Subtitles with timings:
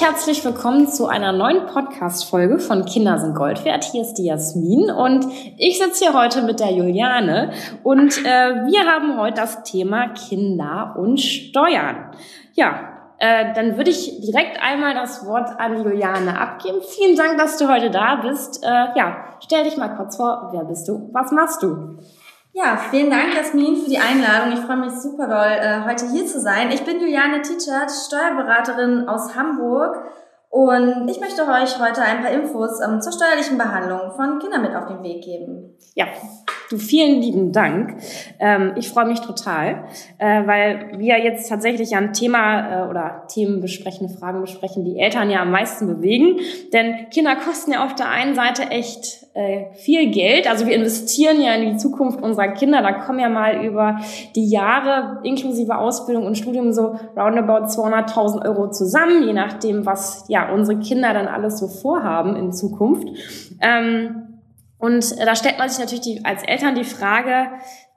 [0.00, 3.84] herzlich willkommen zu einer neuen Podcast-Folge von Kinder sind Gold wert.
[3.84, 5.26] Hier ist die Jasmin und
[5.58, 10.94] ich sitze hier heute mit der Juliane und äh, wir haben heute das Thema Kinder
[10.98, 12.12] und Steuern.
[12.54, 16.78] Ja, äh, dann würde ich direkt einmal das Wort an Juliane abgeben.
[16.80, 18.64] Vielen Dank, dass du heute da bist.
[18.64, 20.48] Äh, ja, stell dich mal kurz vor.
[20.52, 21.10] Wer bist du?
[21.12, 21.98] Was machst du?
[22.62, 24.52] Ja, vielen Dank, Jasmin, für die Einladung.
[24.52, 26.70] Ich freue mich super doll, äh, heute hier zu sein.
[26.70, 29.96] Ich bin Juliane Tietschert, Steuerberaterin aus Hamburg
[30.50, 34.74] und ich möchte euch heute ein paar Infos ähm, zur steuerlichen Behandlung von Kindern mit
[34.74, 35.78] auf den Weg geben.
[35.94, 36.04] Ja,
[36.70, 37.96] du vielen lieben Dank.
[38.38, 39.84] Ähm, ich freue mich total,
[40.18, 45.30] äh, weil wir jetzt tatsächlich ein Thema äh, oder Themen besprechen, Fragen besprechen, die Eltern
[45.30, 46.38] ja am meisten bewegen.
[46.72, 50.48] Denn Kinder kosten ja auf der einen Seite echt äh, viel Geld.
[50.48, 52.82] Also wir investieren ja in die Zukunft unserer Kinder.
[52.82, 53.98] Da kommen ja mal über
[54.36, 60.52] die Jahre inklusive Ausbildung und Studium so roundabout 200.000 Euro zusammen, je nachdem, was ja
[60.52, 63.08] unsere Kinder dann alles so vorhaben in Zukunft.
[63.60, 64.29] Ähm,
[64.80, 67.48] und äh, da stellt man sich natürlich die, als Eltern die Frage,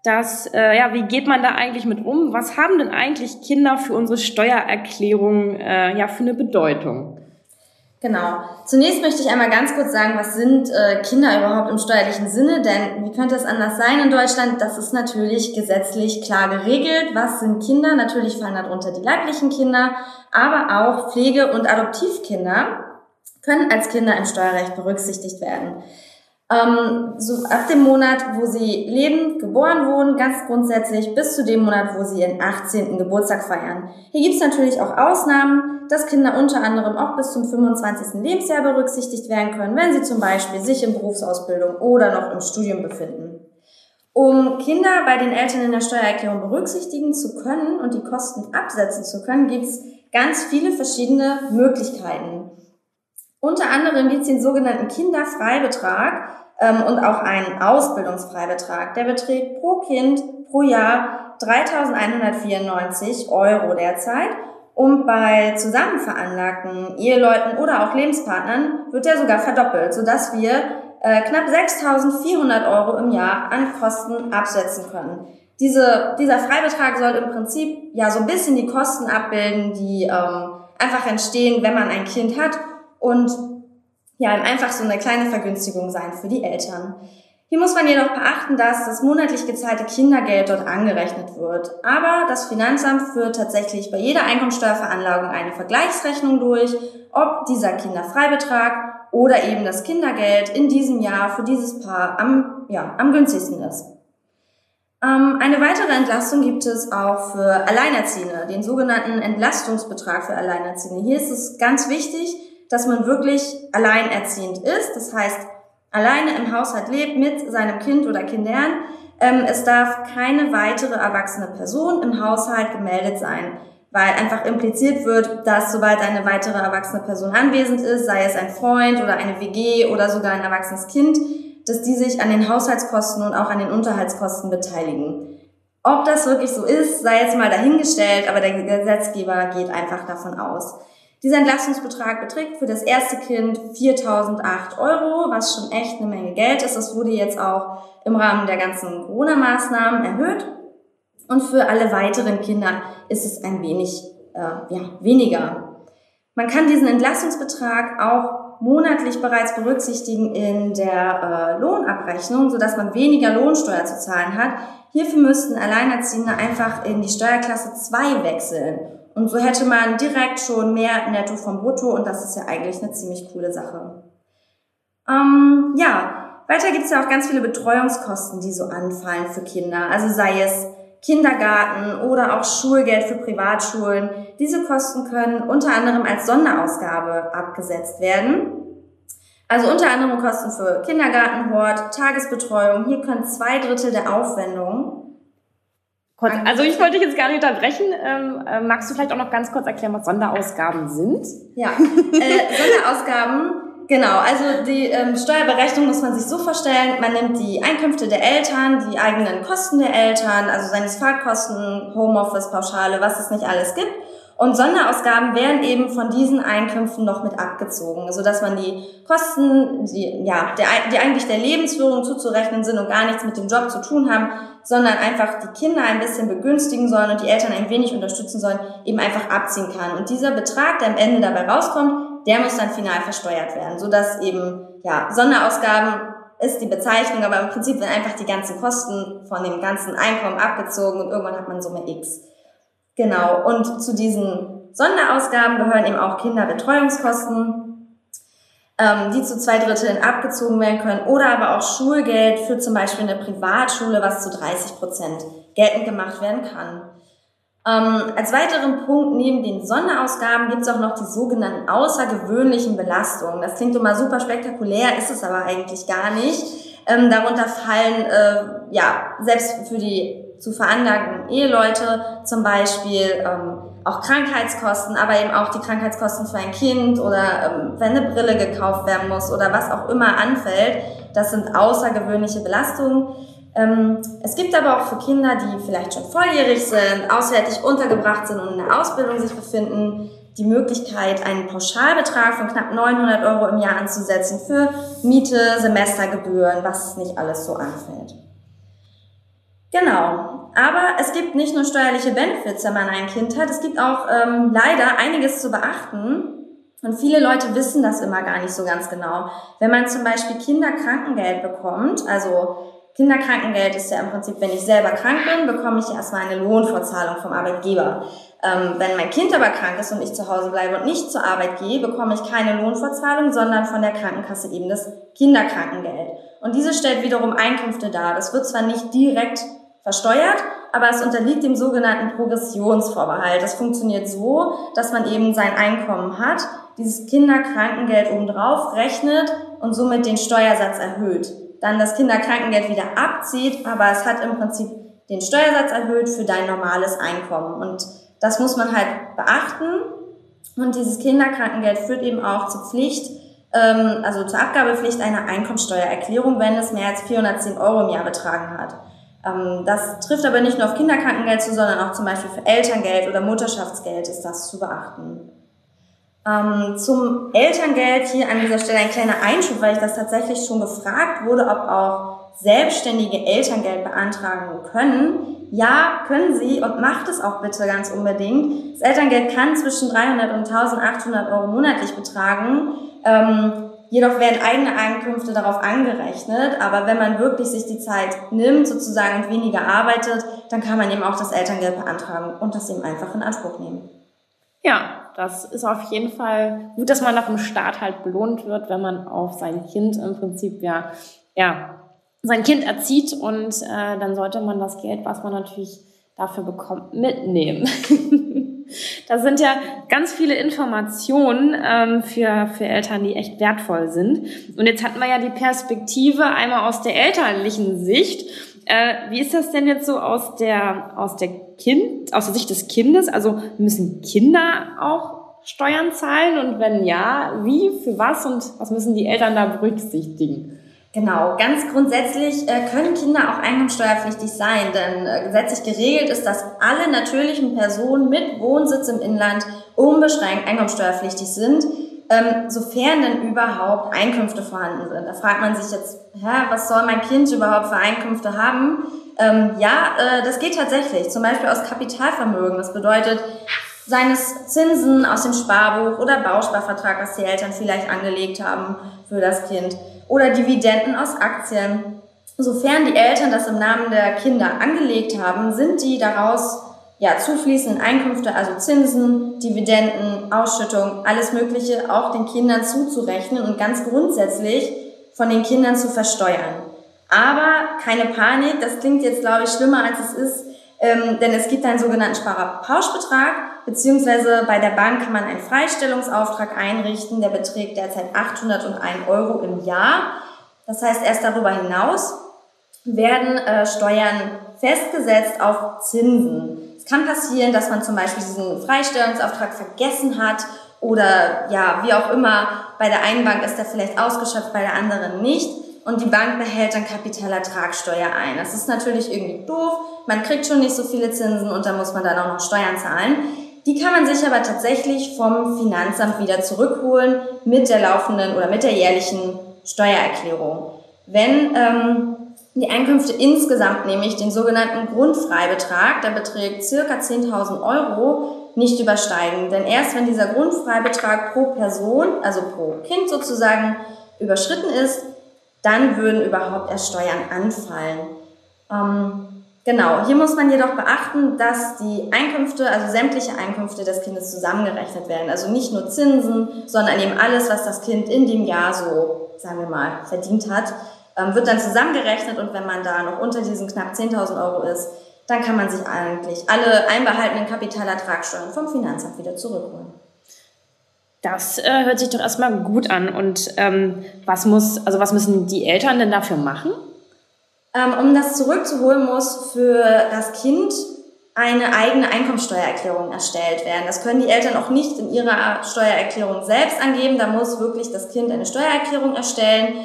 [0.04, 2.34] dass, äh, ja, wie geht man da eigentlich mit um?
[2.34, 7.18] Was haben denn eigentlich Kinder für unsere Steuererklärung äh, ja für eine Bedeutung?
[8.02, 8.44] Genau.
[8.66, 12.62] Zunächst möchte ich einmal ganz kurz sagen, was sind äh, Kinder überhaupt im steuerlichen Sinne?
[12.62, 14.60] Denn wie könnte es anders sein in Deutschland?
[14.60, 17.12] Das ist natürlich gesetzlich klar geregelt.
[17.14, 17.96] Was sind Kinder?
[17.96, 19.92] Natürlich fallen darunter die leiblichen Kinder,
[20.34, 22.84] aber auch Pflege- und Adoptivkinder
[23.42, 25.82] können als Kinder im Steuerrecht berücksichtigt werden.
[26.54, 31.64] Ähm, so ab dem Monat, wo sie lebend geboren wurden, ganz grundsätzlich bis zu dem
[31.64, 32.98] Monat, wo sie ihren 18.
[32.98, 33.90] Geburtstag feiern.
[34.12, 38.22] Hier gibt es natürlich auch Ausnahmen, dass Kinder unter anderem auch bis zum 25.
[38.22, 42.84] Lebensjahr berücksichtigt werden können, wenn sie zum Beispiel sich in Berufsausbildung oder noch im Studium
[42.84, 43.40] befinden.
[44.14, 49.04] Um Kinder bei den Eltern in der Steuererklärung berücksichtigen zu können und die Kosten absetzen
[49.04, 49.82] zu können, gibt es
[50.12, 52.52] ganz viele verschiedene Möglichkeiten.
[53.40, 58.94] Unter anderem gibt es den sogenannten Kinderfreibetrag und auch einen Ausbildungsfreibetrag.
[58.94, 64.30] Der beträgt pro Kind pro Jahr 3.194 Euro derzeit.
[64.76, 70.52] Und bei zusammen veranlagten Eheleuten oder auch Lebenspartnern wird der sogar verdoppelt, sodass wir
[71.02, 75.28] äh, knapp 6.400 Euro im Jahr an Kosten absetzen können.
[75.60, 80.54] Diese, dieser Freibetrag soll im Prinzip ja so ein bisschen die Kosten abbilden, die ähm,
[80.80, 82.58] einfach entstehen, wenn man ein Kind hat
[83.00, 83.32] und
[84.24, 86.96] ja, einfach so eine kleine Vergünstigung sein für die Eltern.
[87.50, 91.72] Hier muss man jedoch beachten, dass das monatlich gezahlte Kindergeld dort angerechnet wird.
[91.84, 96.74] Aber das Finanzamt führt tatsächlich bei jeder Einkommensteuerveranlagung eine Vergleichsrechnung durch,
[97.12, 102.96] ob dieser Kinderfreibetrag oder eben das Kindergeld in diesem Jahr für dieses Paar am, ja,
[102.98, 103.88] am günstigsten ist.
[105.04, 111.04] Ähm, eine weitere Entlastung gibt es auch für Alleinerziehende, den sogenannten Entlastungsbetrag für Alleinerziehende.
[111.04, 115.38] Hier ist es ganz wichtig, dass man wirklich alleinerziehend ist, das heißt
[115.92, 118.86] alleine im Haushalt lebt mit seinem Kind oder Kindern.
[119.20, 123.60] Ähm, es darf keine weitere erwachsene Person im Haushalt gemeldet sein,
[123.92, 128.50] weil einfach impliziert wird, dass sobald eine weitere erwachsene Person anwesend ist, sei es ein
[128.50, 131.16] Freund oder eine WG oder sogar ein erwachsenes Kind,
[131.68, 135.38] dass die sich an den Haushaltskosten und auch an den Unterhaltskosten beteiligen.
[135.84, 140.40] Ob das wirklich so ist, sei jetzt mal dahingestellt, aber der Gesetzgeber geht einfach davon
[140.40, 140.80] aus.
[141.24, 146.62] Dieser Entlastungsbetrag beträgt für das erste Kind 4.008 Euro, was schon echt eine Menge Geld
[146.64, 146.76] ist.
[146.76, 150.46] Das wurde jetzt auch im Rahmen der ganzen Corona-Maßnahmen erhöht.
[151.30, 154.04] Und für alle weiteren Kinder ist es ein wenig
[154.34, 155.80] äh, ja, weniger.
[156.36, 163.34] Man kann diesen Entlastungsbetrag auch monatlich bereits berücksichtigen in der äh, Lohnabrechnung, sodass man weniger
[163.34, 164.56] Lohnsteuer zu zahlen hat.
[164.92, 169.00] Hierfür müssten Alleinerziehende einfach in die Steuerklasse 2 wechseln.
[169.16, 172.82] Und so hätte man direkt schon mehr Netto vom Brutto und das ist ja eigentlich
[172.82, 174.04] eine ziemlich coole Sache.
[175.08, 179.90] Ähm, ja, weiter gibt es ja auch ganz viele Betreuungskosten, die so anfallen für Kinder.
[179.90, 180.68] Also sei es
[181.04, 184.10] Kindergarten oder auch Schulgeld für Privatschulen.
[184.40, 188.64] Diese Kosten können unter anderem als Sonderausgabe abgesetzt werden.
[189.50, 192.86] Also unter anderem Kosten für Kindergartenhort, Tagesbetreuung.
[192.86, 194.73] Hier können zwei Drittel der Aufwendungen
[196.24, 197.86] Kurz, also ich wollte dich jetzt gar nicht unterbrechen.
[198.02, 201.28] Ähm, äh, magst du vielleicht auch noch ganz kurz erklären, was Sonderausgaben sind?
[201.56, 204.20] Ja, äh, Sonderausgaben, genau.
[204.20, 208.90] Also die ähm, Steuerberechnung muss man sich so vorstellen, man nimmt die Einkünfte der Eltern,
[208.90, 213.92] die eigenen Kosten der Eltern, also seine Fahrtkosten, Homeoffice, Pauschale, was es nicht alles gibt.
[214.36, 219.86] Und Sonderausgaben werden eben von diesen Einkünften noch mit abgezogen, so dass man die Kosten,
[219.86, 223.70] die, ja, der, die eigentlich der Lebensführung zuzurechnen sind und gar nichts mit dem Job
[223.70, 224.32] zu tun haben,
[224.64, 228.60] sondern einfach die Kinder ein bisschen begünstigen sollen und die Eltern ein wenig unterstützen sollen,
[228.86, 229.98] eben einfach abziehen kann.
[229.98, 233.88] Und dieser Betrag, der am Ende dabei rauskommt, der muss dann final versteuert werden, so
[233.88, 239.26] dass eben, ja, Sonderausgaben ist die Bezeichnung, aber im Prinzip werden einfach die ganzen Kosten
[239.28, 242.33] von dem ganzen Einkommen abgezogen und irgendwann hat man Summe X.
[242.96, 243.46] Genau.
[243.46, 248.00] Und zu diesen Sonderausgaben gehören eben auch Kinderbetreuungskosten,
[248.78, 253.08] ähm, die zu zwei Dritteln abgezogen werden können oder aber auch Schulgeld für zum Beispiel
[253.08, 255.24] eine Privatschule, was zu 30 Prozent
[255.56, 256.90] geltend gemacht werden kann.
[257.66, 263.42] Ähm, als weiteren Punkt neben den Sonderausgaben gibt es auch noch die sogenannten außergewöhnlichen Belastungen.
[263.42, 266.44] Das klingt immer super spektakulär, ist es aber eigentlich gar nicht.
[266.88, 274.02] Ähm, darunter fallen äh, ja selbst für die zu veranlagten Eheleute zum Beispiel ähm, auch
[274.02, 278.86] Krankheitskosten, aber eben auch die Krankheitskosten für ein Kind oder ähm, wenn eine Brille gekauft
[278.86, 280.84] werden muss oder was auch immer anfällt.
[281.14, 283.08] Das sind außergewöhnliche Belastungen.
[283.56, 288.40] Ähm, es gibt aber auch für Kinder, die vielleicht schon volljährig sind, auswärtig untergebracht sind
[288.40, 293.60] und in der Ausbildung sich befinden, die Möglichkeit, einen Pauschalbetrag von knapp 900 Euro im
[293.60, 294.70] Jahr anzusetzen für
[295.04, 298.16] Miete, Semestergebühren, was nicht alles so anfällt.
[299.74, 300.52] Genau.
[300.56, 303.50] Aber es gibt nicht nur steuerliche Benefits, wenn man ein Kind hat.
[303.50, 306.30] Es gibt auch ähm, leider einiges zu beachten.
[306.84, 309.32] Und viele Leute wissen das immer gar nicht so ganz genau.
[309.60, 312.58] Wenn man zum Beispiel Kinderkrankengeld bekommt, also
[312.96, 317.16] Kinderkrankengeld ist ja im Prinzip, wenn ich selber krank bin, bekomme ich erstmal eine Lohnfortzahlung
[317.24, 318.06] vom Arbeitgeber.
[318.44, 321.24] Ähm, wenn mein Kind aber krank ist und ich zu Hause bleibe und nicht zur
[321.24, 326.12] Arbeit gehe, bekomme ich keine Lohnfortzahlung, sondern von der Krankenkasse eben das Kinderkrankengeld.
[326.42, 328.14] Und diese stellt wiederum Einkünfte dar.
[328.14, 329.40] Das wird zwar nicht direkt
[329.84, 330.38] versteuert,
[330.72, 333.44] aber es unterliegt dem sogenannten Progressionsvorbehalt.
[333.44, 336.48] Das funktioniert so, dass man eben sein Einkommen hat,
[336.78, 341.32] dieses Kinderkrankengeld obendrauf rechnet und somit den Steuersatz erhöht.
[341.62, 344.70] Dann das Kinderkrankengeld wieder abzieht, aber es hat im Prinzip
[345.10, 347.62] den Steuersatz erhöht für dein normales Einkommen.
[347.62, 347.86] Und
[348.20, 349.82] das muss man halt beachten.
[350.58, 353.12] Und dieses Kinderkrankengeld führt eben auch zur Pflicht,
[353.54, 358.58] ähm, also zur Abgabepflicht einer Einkommensteuererklärung, wenn es mehr als 410 Euro im Jahr betragen
[358.58, 358.76] hat.
[359.26, 363.08] Ähm, das trifft aber nicht nur auf Kinderkrankengeld zu, sondern auch zum Beispiel für Elterngeld
[363.08, 365.32] oder Mutterschaftsgeld ist das zu beachten.
[366.26, 370.62] Ähm, zum Elterngeld hier an dieser Stelle ein kleiner Einschub, weil ich das tatsächlich schon
[370.62, 375.48] gefragt wurde, ob auch Selbstständige Elterngeld beantragen können.
[375.52, 378.74] Ja, können Sie und macht es auch bitte ganz unbedingt.
[378.74, 382.74] Das Elterngeld kann zwischen 300 und 1800 Euro monatlich betragen.
[383.06, 388.68] Ähm, Jedoch werden eigene Einkünfte darauf angerechnet, aber wenn man wirklich sich die Zeit nimmt
[388.68, 392.82] sozusagen und weniger arbeitet, dann kann man eben auch das Elterngeld beantragen und das eben
[392.82, 393.88] einfach in Anspruch nehmen.
[394.64, 398.68] Ja, das ist auf jeden Fall gut, dass man nach dem Start halt belohnt wird,
[398.68, 400.86] wenn man auf sein Kind im Prinzip ja,
[401.36, 401.76] ja
[402.24, 405.82] sein Kind erzieht und äh, dann sollte man das Geld, was man natürlich
[406.18, 407.70] dafür bekommt, mitnehmen.
[409.08, 409.56] Da sind ja
[409.90, 414.28] ganz viele Informationen ähm, für, für Eltern, die echt wertvoll sind.
[414.58, 418.30] Und jetzt hatten wir ja die Perspektive einmal aus der elterlichen Sicht.
[418.66, 422.50] Äh, wie ist das denn jetzt so aus der, aus der Kind, aus der Sicht
[422.50, 423.10] des Kindes?
[423.10, 426.38] Also müssen Kinder auch Steuern zahlen?
[426.38, 430.60] Und wenn ja, wie, für was und was müssen die Eltern da berücksichtigen?
[430.94, 436.44] Genau, ganz grundsätzlich äh, können Kinder auch einkommenssteuerpflichtig sein, denn äh, gesetzlich geregelt ist, dass
[436.60, 439.44] alle natürlichen Personen mit Wohnsitz im Inland
[439.76, 441.66] unbeschränkt einkommenssteuerpflichtig sind,
[442.12, 445.08] ähm, sofern denn überhaupt Einkünfte vorhanden sind.
[445.08, 448.86] Da fragt man sich jetzt, hä, was soll mein Kind überhaupt für Einkünfte haben?
[449.18, 452.58] Ähm, ja, äh, das geht tatsächlich, zum Beispiel aus Kapitalvermögen.
[452.58, 453.20] Das bedeutet,
[453.88, 458.76] seines Zinsen aus dem Sparbuch oder Bausparvertrag, was die Eltern vielleicht angelegt haben
[459.10, 459.76] für das Kind
[460.14, 462.00] oder Dividenden aus Aktien.
[462.38, 466.62] Sofern die Eltern das im Namen der Kinder angelegt haben, sind die daraus
[467.00, 473.86] ja, zufließenden Einkünfte, also Zinsen, Dividenden, Ausschüttung, alles Mögliche auch den Kindern zuzurechnen und ganz
[473.90, 474.72] grundsätzlich
[475.16, 476.62] von den Kindern zu versteuern.
[477.10, 480.46] Aber keine Panik, das klingt jetzt, glaube ich, schlimmer als es ist,
[480.84, 486.58] ähm, denn es gibt einen sogenannten Sparerpauschbetrag, beziehungsweise bei der Bank kann man einen Freistellungsauftrag
[486.58, 490.18] einrichten, der beträgt derzeit 801 Euro im Jahr.
[490.68, 492.16] Das heißt, erst darüber hinaus
[492.84, 496.74] werden äh, Steuern festgesetzt auf Zinsen.
[496.78, 500.46] Es kann passieren, dass man zum Beispiel diesen Freistellungsauftrag vergessen hat
[500.82, 504.74] oder ja, wie auch immer, bei der einen Bank ist er vielleicht ausgeschöpft, bei der
[504.74, 505.50] anderen nicht
[505.86, 508.38] und die Bank behält dann Kapitalertragssteuer ein.
[508.38, 509.74] Das ist natürlich irgendwie doof.
[510.08, 512.78] Man kriegt schon nicht so viele Zinsen und da muss man dann auch noch Steuern
[512.78, 513.16] zahlen.
[513.66, 518.64] Die kann man sich aber tatsächlich vom Finanzamt wieder zurückholen mit der laufenden oder mit
[518.64, 520.72] der jährlichen Steuererklärung.
[521.06, 522.16] Wenn ähm,
[522.56, 529.50] die Einkünfte insgesamt nämlich den sogenannten Grundfreibetrag, der beträgt circa 10.000 Euro, nicht übersteigen.
[529.50, 533.78] Denn erst wenn dieser Grundfreibetrag pro Person, also pro Kind sozusagen,
[534.20, 535.02] überschritten ist,
[535.64, 538.00] dann würden überhaupt erst Steuern anfallen.
[538.70, 544.30] Ähm, genau, hier muss man jedoch beachten, dass die Einkünfte, also sämtliche Einkünfte des Kindes
[544.30, 545.30] zusammengerechnet werden.
[545.30, 549.60] Also nicht nur Zinsen, sondern eben alles, was das Kind in dem Jahr so, sagen
[549.60, 550.74] wir mal, verdient hat,
[551.16, 554.90] ähm, wird dann zusammengerechnet und wenn man da noch unter diesen knapp 10.000 Euro ist,
[555.28, 559.94] dann kann man sich eigentlich alle einbehaltenen Kapitalertragssteuern vom Finanzamt wieder zurückholen.
[561.24, 563.10] Das äh, hört sich doch erstmal gut an.
[563.10, 566.74] Und ähm, was muss, also was müssen die Eltern denn dafür machen?
[567.74, 570.74] Ähm, um das zurückzuholen, muss für das Kind
[571.34, 573.84] eine eigene Einkommensteuererklärung erstellt werden.
[573.88, 577.18] Das können die Eltern auch nicht in ihrer Steuererklärung selbst angeben.
[577.18, 579.78] Da muss wirklich das Kind eine Steuererklärung erstellen.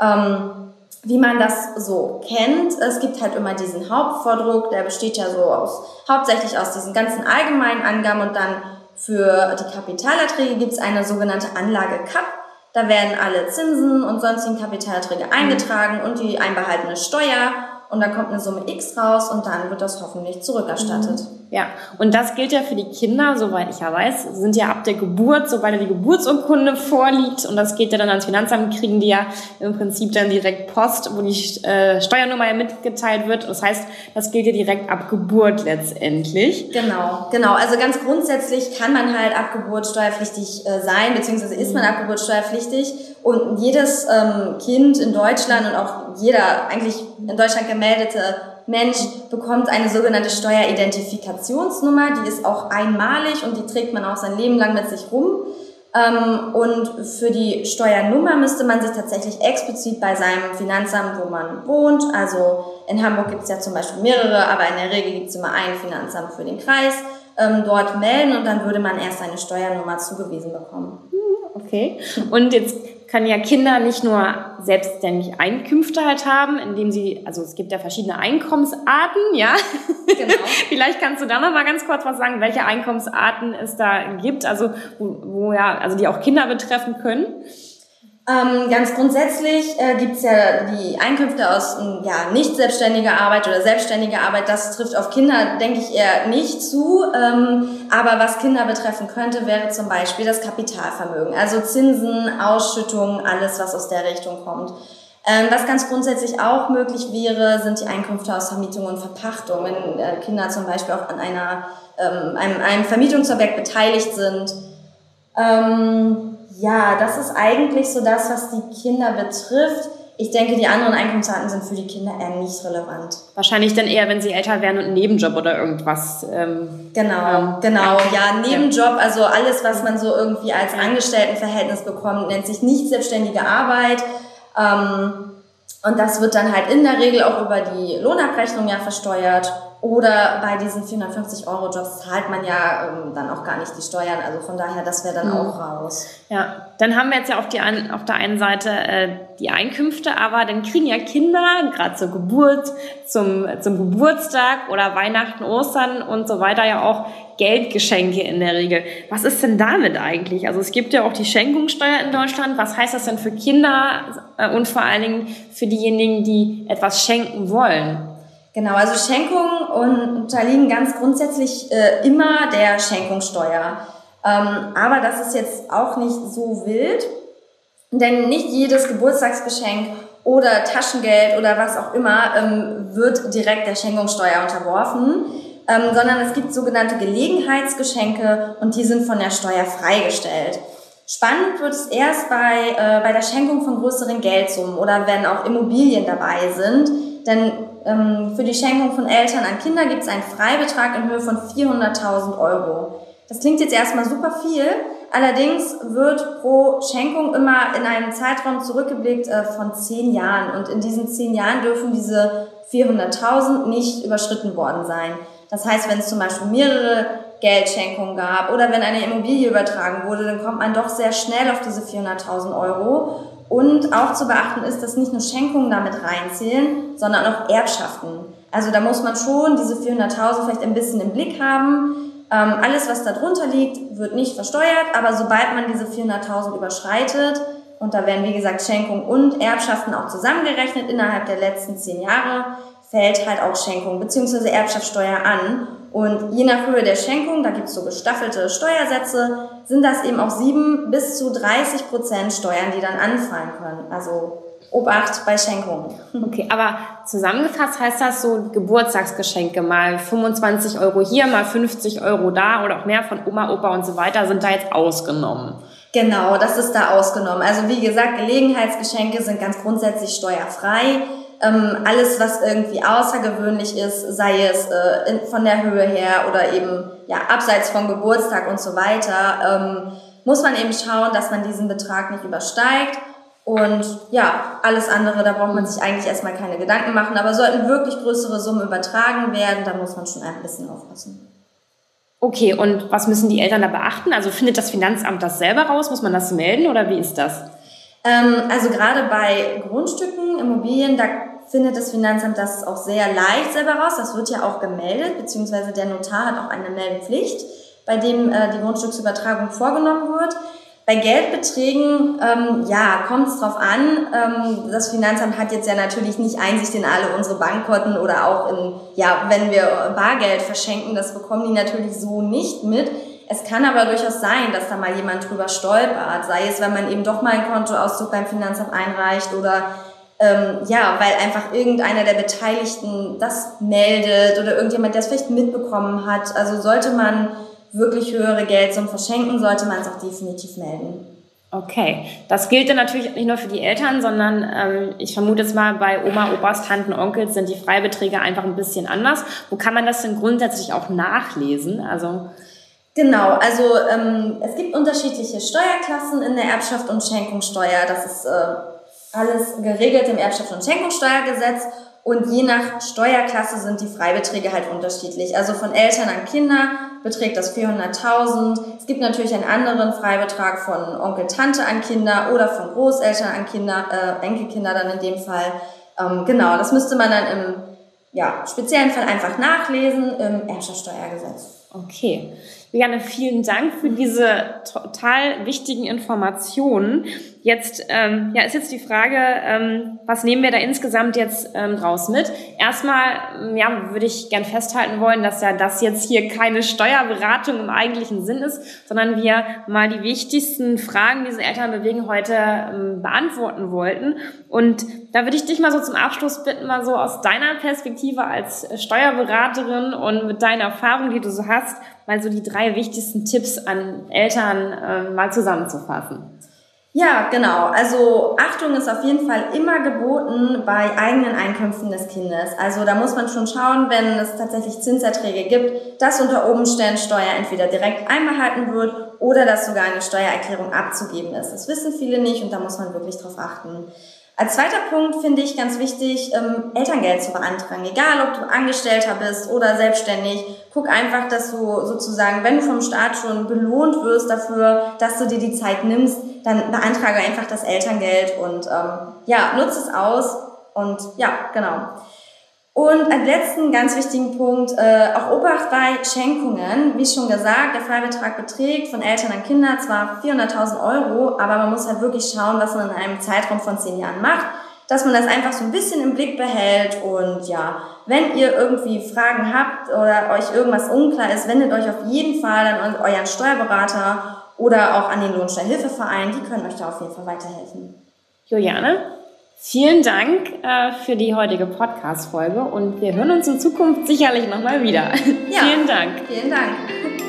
[0.00, 0.72] Ähm,
[1.02, 2.72] wie man das so kennt.
[2.80, 7.24] Es gibt halt immer diesen Hauptvordruck, der besteht ja so aus, hauptsächlich aus diesen ganzen
[7.24, 8.56] allgemeinen Angaben und dann
[8.96, 12.24] für die Kapitalerträge gibt es eine sogenannte Anlage CAP.
[12.72, 18.28] Da werden alle Zinsen und sonstigen Kapitalerträge eingetragen und die einbehaltene Steuer und da kommt
[18.28, 21.20] eine Summe X raus und dann wird das hoffentlich zurückerstattet.
[21.20, 21.36] Mhm.
[21.48, 21.66] Ja,
[21.98, 24.94] und das gilt ja für die Kinder, soweit ich ja weiß, sind ja ab der
[24.94, 29.26] Geburt, sobald die Geburtsurkunde vorliegt und das geht ja dann ans Finanzamt, kriegen die ja
[29.60, 33.48] im Prinzip dann direkt Post, wo die äh, Steuernummer ja mitgeteilt wird.
[33.48, 36.72] Das heißt, das gilt ja direkt ab Geburt letztendlich.
[36.72, 37.54] Genau, genau.
[37.54, 42.00] Also ganz grundsätzlich kann man halt ab Geburt steuerpflichtig äh, sein, beziehungsweise ist man ab
[42.00, 42.92] Geburt steuerpflichtig
[43.26, 48.20] und jedes ähm, Kind in Deutschland und auch jeder eigentlich in Deutschland gemeldete
[48.68, 48.98] Mensch
[49.30, 52.22] bekommt eine sogenannte Steueridentifikationsnummer.
[52.22, 55.40] Die ist auch einmalig und die trägt man auch sein Leben lang mit sich rum.
[55.92, 61.66] Ähm, und für die Steuernummer müsste man sich tatsächlich explizit bei seinem Finanzamt, wo man
[61.66, 65.30] wohnt, also in Hamburg gibt es ja zum Beispiel mehrere, aber in der Regel gibt
[65.30, 66.94] es immer ein Finanzamt für den Kreis,
[67.38, 71.10] ähm, dort melden und dann würde man erst eine Steuernummer zugewiesen bekommen.
[71.56, 71.98] Okay.
[72.30, 72.76] Und jetzt
[73.08, 77.78] können ja Kinder nicht nur selbstständig Einkünfte halt haben, indem sie, also es gibt ja
[77.78, 79.54] verschiedene Einkommensarten, ja.
[80.06, 80.34] Genau.
[80.68, 84.44] Vielleicht kannst du da noch mal ganz kurz was sagen, welche Einkommensarten es da gibt,
[84.44, 87.26] also wo, wo ja, also die auch Kinder betreffen können.
[88.28, 93.46] Ähm, ganz grundsätzlich äh, gibt es ja die Einkünfte aus ähm, ja, nicht selbstständiger Arbeit
[93.46, 94.48] oder selbstständiger Arbeit.
[94.48, 97.04] Das trifft auf Kinder, denke ich, eher nicht zu.
[97.14, 101.34] Ähm, aber was Kinder betreffen könnte, wäre zum Beispiel das Kapitalvermögen.
[101.34, 104.72] Also Zinsen, Ausschüttungen, alles, was aus der Richtung kommt.
[105.24, 109.62] Ähm, was ganz grundsätzlich auch möglich wäre, sind die Einkünfte aus Vermietung und Verpachtung.
[109.62, 114.52] Wenn äh, Kinder zum Beispiel auch an einer, ähm, einem, einem Vermietungsobjekt beteiligt sind.
[116.58, 119.90] Ja, das ist eigentlich so das, was die Kinder betrifft.
[120.18, 123.18] Ich denke, die anderen Einkommensarten sind für die Kinder eher nicht relevant.
[123.34, 126.24] Wahrscheinlich dann eher, wenn sie älter werden und einen Nebenjob oder irgendwas.
[126.32, 127.98] Ähm, genau, ähm, genau.
[128.14, 133.46] Ja, Nebenjob, also alles, was man so irgendwie als Angestelltenverhältnis bekommt, nennt sich nicht selbstständige
[133.46, 134.02] Arbeit.
[134.58, 135.32] Ähm,
[135.82, 139.52] und das wird dann halt in der Regel auch über die Lohnabrechnung ja versteuert.
[139.86, 143.82] Oder bei diesen 450 Euro Jobs zahlt man ja ähm, dann auch gar nicht die
[143.82, 144.18] Steuern.
[144.24, 145.36] Also von daher, das wäre dann mhm.
[145.36, 146.08] auch raus.
[146.28, 149.50] Ja, dann haben wir jetzt ja auf, die ein, auf der einen Seite äh, die
[149.50, 152.72] Einkünfte, aber dann kriegen ja Kinder gerade zur Geburt,
[153.06, 157.06] zum, zum Geburtstag oder Weihnachten, Ostern und so weiter ja auch
[157.38, 158.82] Geldgeschenke in der Regel.
[159.08, 160.48] Was ist denn damit eigentlich?
[160.48, 162.58] Also es gibt ja auch die Schenkungssteuer in Deutschland.
[162.58, 164.00] Was heißt das denn für Kinder
[164.36, 168.15] äh, und vor allen Dingen für diejenigen, die etwas schenken wollen?
[168.56, 173.76] Genau, also Schenkungen unterliegen ganz grundsätzlich äh, immer der Schenkungssteuer.
[174.24, 177.06] Ähm, aber das ist jetzt auch nicht so wild,
[177.90, 179.88] denn nicht jedes Geburtstagsgeschenk
[180.24, 185.26] oder Taschengeld oder was auch immer ähm, wird direkt der Schenkungssteuer unterworfen,
[185.68, 190.58] ähm, sondern es gibt sogenannte Gelegenheitsgeschenke und die sind von der Steuer freigestellt.
[191.06, 195.44] Spannend wird es erst bei, äh, bei der Schenkung von größeren Geldsummen oder wenn auch
[195.44, 197.75] Immobilien dabei sind, denn
[198.34, 202.36] für die Schenkung von Eltern an Kinder gibt es einen Freibetrag in Höhe von 400.000
[202.38, 203.00] Euro.
[203.28, 204.64] Das klingt jetzt erstmal super viel,
[205.12, 210.80] allerdings wird pro Schenkung immer in einen Zeitraum zurückgeblickt äh, von zehn Jahren und in
[210.80, 215.12] diesen zehn Jahren dürfen diese 400.000 nicht überschritten worden sein.
[215.50, 217.06] Das heißt, wenn es zum Beispiel mehrere
[217.40, 221.60] Geldschenkungen gab oder wenn eine Immobilie übertragen wurde, dann kommt man doch sehr schnell auf
[221.60, 227.26] diese 400.000 Euro und auch zu beachten ist, dass nicht nur Schenkungen damit reinzählen, sondern
[227.26, 228.24] auch Erbschaften.
[228.50, 232.12] Also da muss man schon diese 400.000 vielleicht ein bisschen im Blick haben.
[232.30, 237.40] Ähm, alles, was da drunter liegt, wird nicht versteuert, aber sobald man diese 400.000 überschreitet,
[237.78, 242.56] und da werden wie gesagt Schenkungen und Erbschaften auch zusammengerechnet innerhalb der letzten zehn Jahre,
[242.90, 244.48] fällt halt auch Schenkung bzw.
[244.48, 245.68] Erbschaftssteuer an.
[245.92, 250.20] Und je nach Höhe der Schenkung, da gibt es so gestaffelte Steuersätze, sind das eben
[250.20, 253.90] auch sieben bis zu 30 Prozent Steuern, die dann anfallen können.
[253.90, 255.94] Also Obacht bei Schenkungen.
[256.26, 256.76] Okay, aber
[257.06, 262.84] zusammengefasst heißt das so Geburtstagsgeschenke, mal 25 Euro hier, mal 50 Euro da oder auch
[262.84, 265.54] mehr von Oma, Opa und so weiter sind da jetzt ausgenommen.
[265.92, 267.42] Genau, das ist da ausgenommen.
[267.42, 271.02] Also wie gesagt, Gelegenheitsgeschenke sind ganz grundsätzlich steuerfrei.
[271.42, 276.52] Ähm, alles, was irgendwie außergewöhnlich ist, sei es äh, in, von der Höhe her oder
[276.52, 279.92] eben ja abseits vom Geburtstag und so weiter, ähm,
[280.24, 282.98] muss man eben schauen, dass man diesen Betrag nicht übersteigt.
[283.44, 287.16] Und ja, alles andere, da braucht man sich eigentlich erstmal keine Gedanken machen.
[287.16, 291.28] Aber sollten wirklich größere Summen übertragen werden, dann muss man schon ein bisschen aufpassen.
[292.18, 294.12] Okay, und was müssen die Eltern da beachten?
[294.12, 295.90] Also findet das Finanzamt das selber raus?
[295.90, 297.42] Muss man das melden oder wie ist das?
[298.06, 301.04] Ähm, also gerade bei Grundstücken, Immobilien, da
[301.48, 303.94] findet das Finanzamt das auch sehr leicht selber raus.
[303.96, 307.44] Das wird ja auch gemeldet, beziehungsweise der Notar hat auch eine Meldepflicht,
[307.84, 310.36] bei dem äh, die Grundstücksübertragung vorgenommen wird.
[310.86, 314.06] Bei Geldbeträgen, ähm, ja, kommt es drauf an.
[314.14, 318.52] Ähm, das Finanzamt hat jetzt ja natürlich nicht Einsicht in alle unsere Bankkonten oder auch
[318.52, 322.88] in, ja, wenn wir Bargeld verschenken, das bekommen die natürlich so nicht mit.
[323.28, 326.90] Es kann aber durchaus sein, dass da mal jemand drüber stolpert, sei es, wenn man
[326.90, 329.74] eben doch mal einen Kontoauszug beim Finanzamt einreicht oder
[330.18, 336.06] ähm, ja, weil einfach irgendeiner der Beteiligten das meldet oder irgendjemand, der es vielleicht mitbekommen
[336.06, 336.34] hat.
[336.36, 337.28] Also sollte man
[337.72, 341.06] wirklich höhere Geldsummen verschenken, sollte man es auch definitiv melden.
[341.50, 345.54] Okay, das gilt dann natürlich nicht nur für die Eltern, sondern ähm, ich vermute jetzt
[345.54, 349.24] mal, bei Oma, Opas, Tanten, Onkels sind die Freibeträge einfach ein bisschen anders.
[349.48, 351.80] Wo kann man das denn grundsätzlich auch nachlesen?
[351.80, 352.30] Also
[352.96, 357.84] Genau, also ähm, es gibt unterschiedliche Steuerklassen in der Erbschaft und Schenkungssteuer.
[357.86, 358.56] Das ist äh,
[359.12, 361.64] alles geregelt im Erbschaft- und Schenkungssteuergesetz.
[362.04, 365.36] Und je nach Steuerklasse sind die Freibeträge halt unterschiedlich.
[365.36, 366.70] Also von Eltern an Kinder
[367.02, 368.60] beträgt das 400.000.
[368.78, 373.44] Es gibt natürlich einen anderen Freibetrag von Onkel, Tante an Kinder oder von Großeltern an
[373.44, 375.52] Kinder, äh, Enkelkinder dann in dem Fall.
[376.00, 377.54] Ähm, genau, das müsste man dann im
[378.12, 381.66] ja, speziellen Fall einfach nachlesen im Erbschaftssteuergesetz.
[381.74, 382.32] Okay.
[382.72, 387.06] Juliane, vielen Dank für diese total wichtigen Informationen.
[387.42, 391.76] Jetzt ähm, ja, ist jetzt die Frage, ähm, was nehmen wir da insgesamt jetzt ähm,
[391.76, 392.30] draus mit?
[392.58, 393.04] Erstmal
[393.40, 397.70] ähm, ja, würde ich gern festhalten wollen, dass ja das jetzt hier keine Steuerberatung im
[397.70, 403.00] eigentlichen Sinn ist, sondern wir mal die wichtigsten Fragen, die diese Eltern bewegen, heute ähm,
[403.00, 404.16] beantworten wollten.
[404.48, 408.24] Und da würde ich dich mal so zum Abschluss bitten, mal so aus deiner Perspektive
[408.24, 411.76] als Steuerberaterin und mit deiner Erfahrung, die du so hast,
[412.06, 416.36] mal so die drei wichtigsten Tipps an Eltern äh, mal zusammenzufassen.
[416.98, 417.66] Ja, genau.
[417.66, 422.52] Also Achtung ist auf jeden Fall immer geboten bei eigenen Einkünften des Kindes.
[422.58, 427.34] Also da muss man schon schauen, wenn es tatsächlich Zinserträge gibt, dass unter Umständen Steuer
[427.36, 431.52] entweder direkt einbehalten wird oder dass sogar eine Steuererklärung abzugeben ist.
[431.52, 433.92] Das wissen viele nicht und da muss man wirklich drauf achten.
[434.38, 437.86] Als zweiter Punkt finde ich ganz wichtig, ähm, Elterngeld zu beantragen.
[437.86, 440.44] Egal, ob du Angestellter bist oder selbstständig.
[440.74, 445.26] Guck einfach, dass du sozusagen, wenn du vom Staat schon belohnt wirst dafür, dass du
[445.26, 450.36] dir die Zeit nimmst, dann beantrage einfach das Elterngeld und ähm, ja, nutze es aus.
[450.74, 451.88] Und ja, genau.
[452.76, 456.92] Und als letzten ganz wichtigen Punkt, äh, auch Obacht bei Schenkungen.
[456.98, 461.70] Wie schon gesagt, der Freibetrag beträgt von Eltern an Kinder zwar 400.000 Euro, aber man
[461.70, 464.44] muss halt wirklich schauen, was man in einem Zeitraum von zehn Jahren macht,
[464.88, 467.02] dass man das einfach so ein bisschen im Blick behält.
[467.02, 472.04] Und ja, wenn ihr irgendwie Fragen habt oder euch irgendwas unklar ist, wendet euch auf
[472.10, 476.30] jeden Fall an euren Steuerberater oder auch an den Lohnsteuerhilfeverein.
[476.30, 477.94] Die können euch da auf jeden Fall weiterhelfen.
[478.44, 479.15] Juliane,
[479.58, 484.82] Vielen Dank äh, für die heutige Podcast-Folge und wir hören uns in Zukunft sicherlich nochmal
[484.82, 485.12] wieder.
[485.50, 486.20] Ja, vielen Dank.
[486.28, 487.25] Vielen Dank.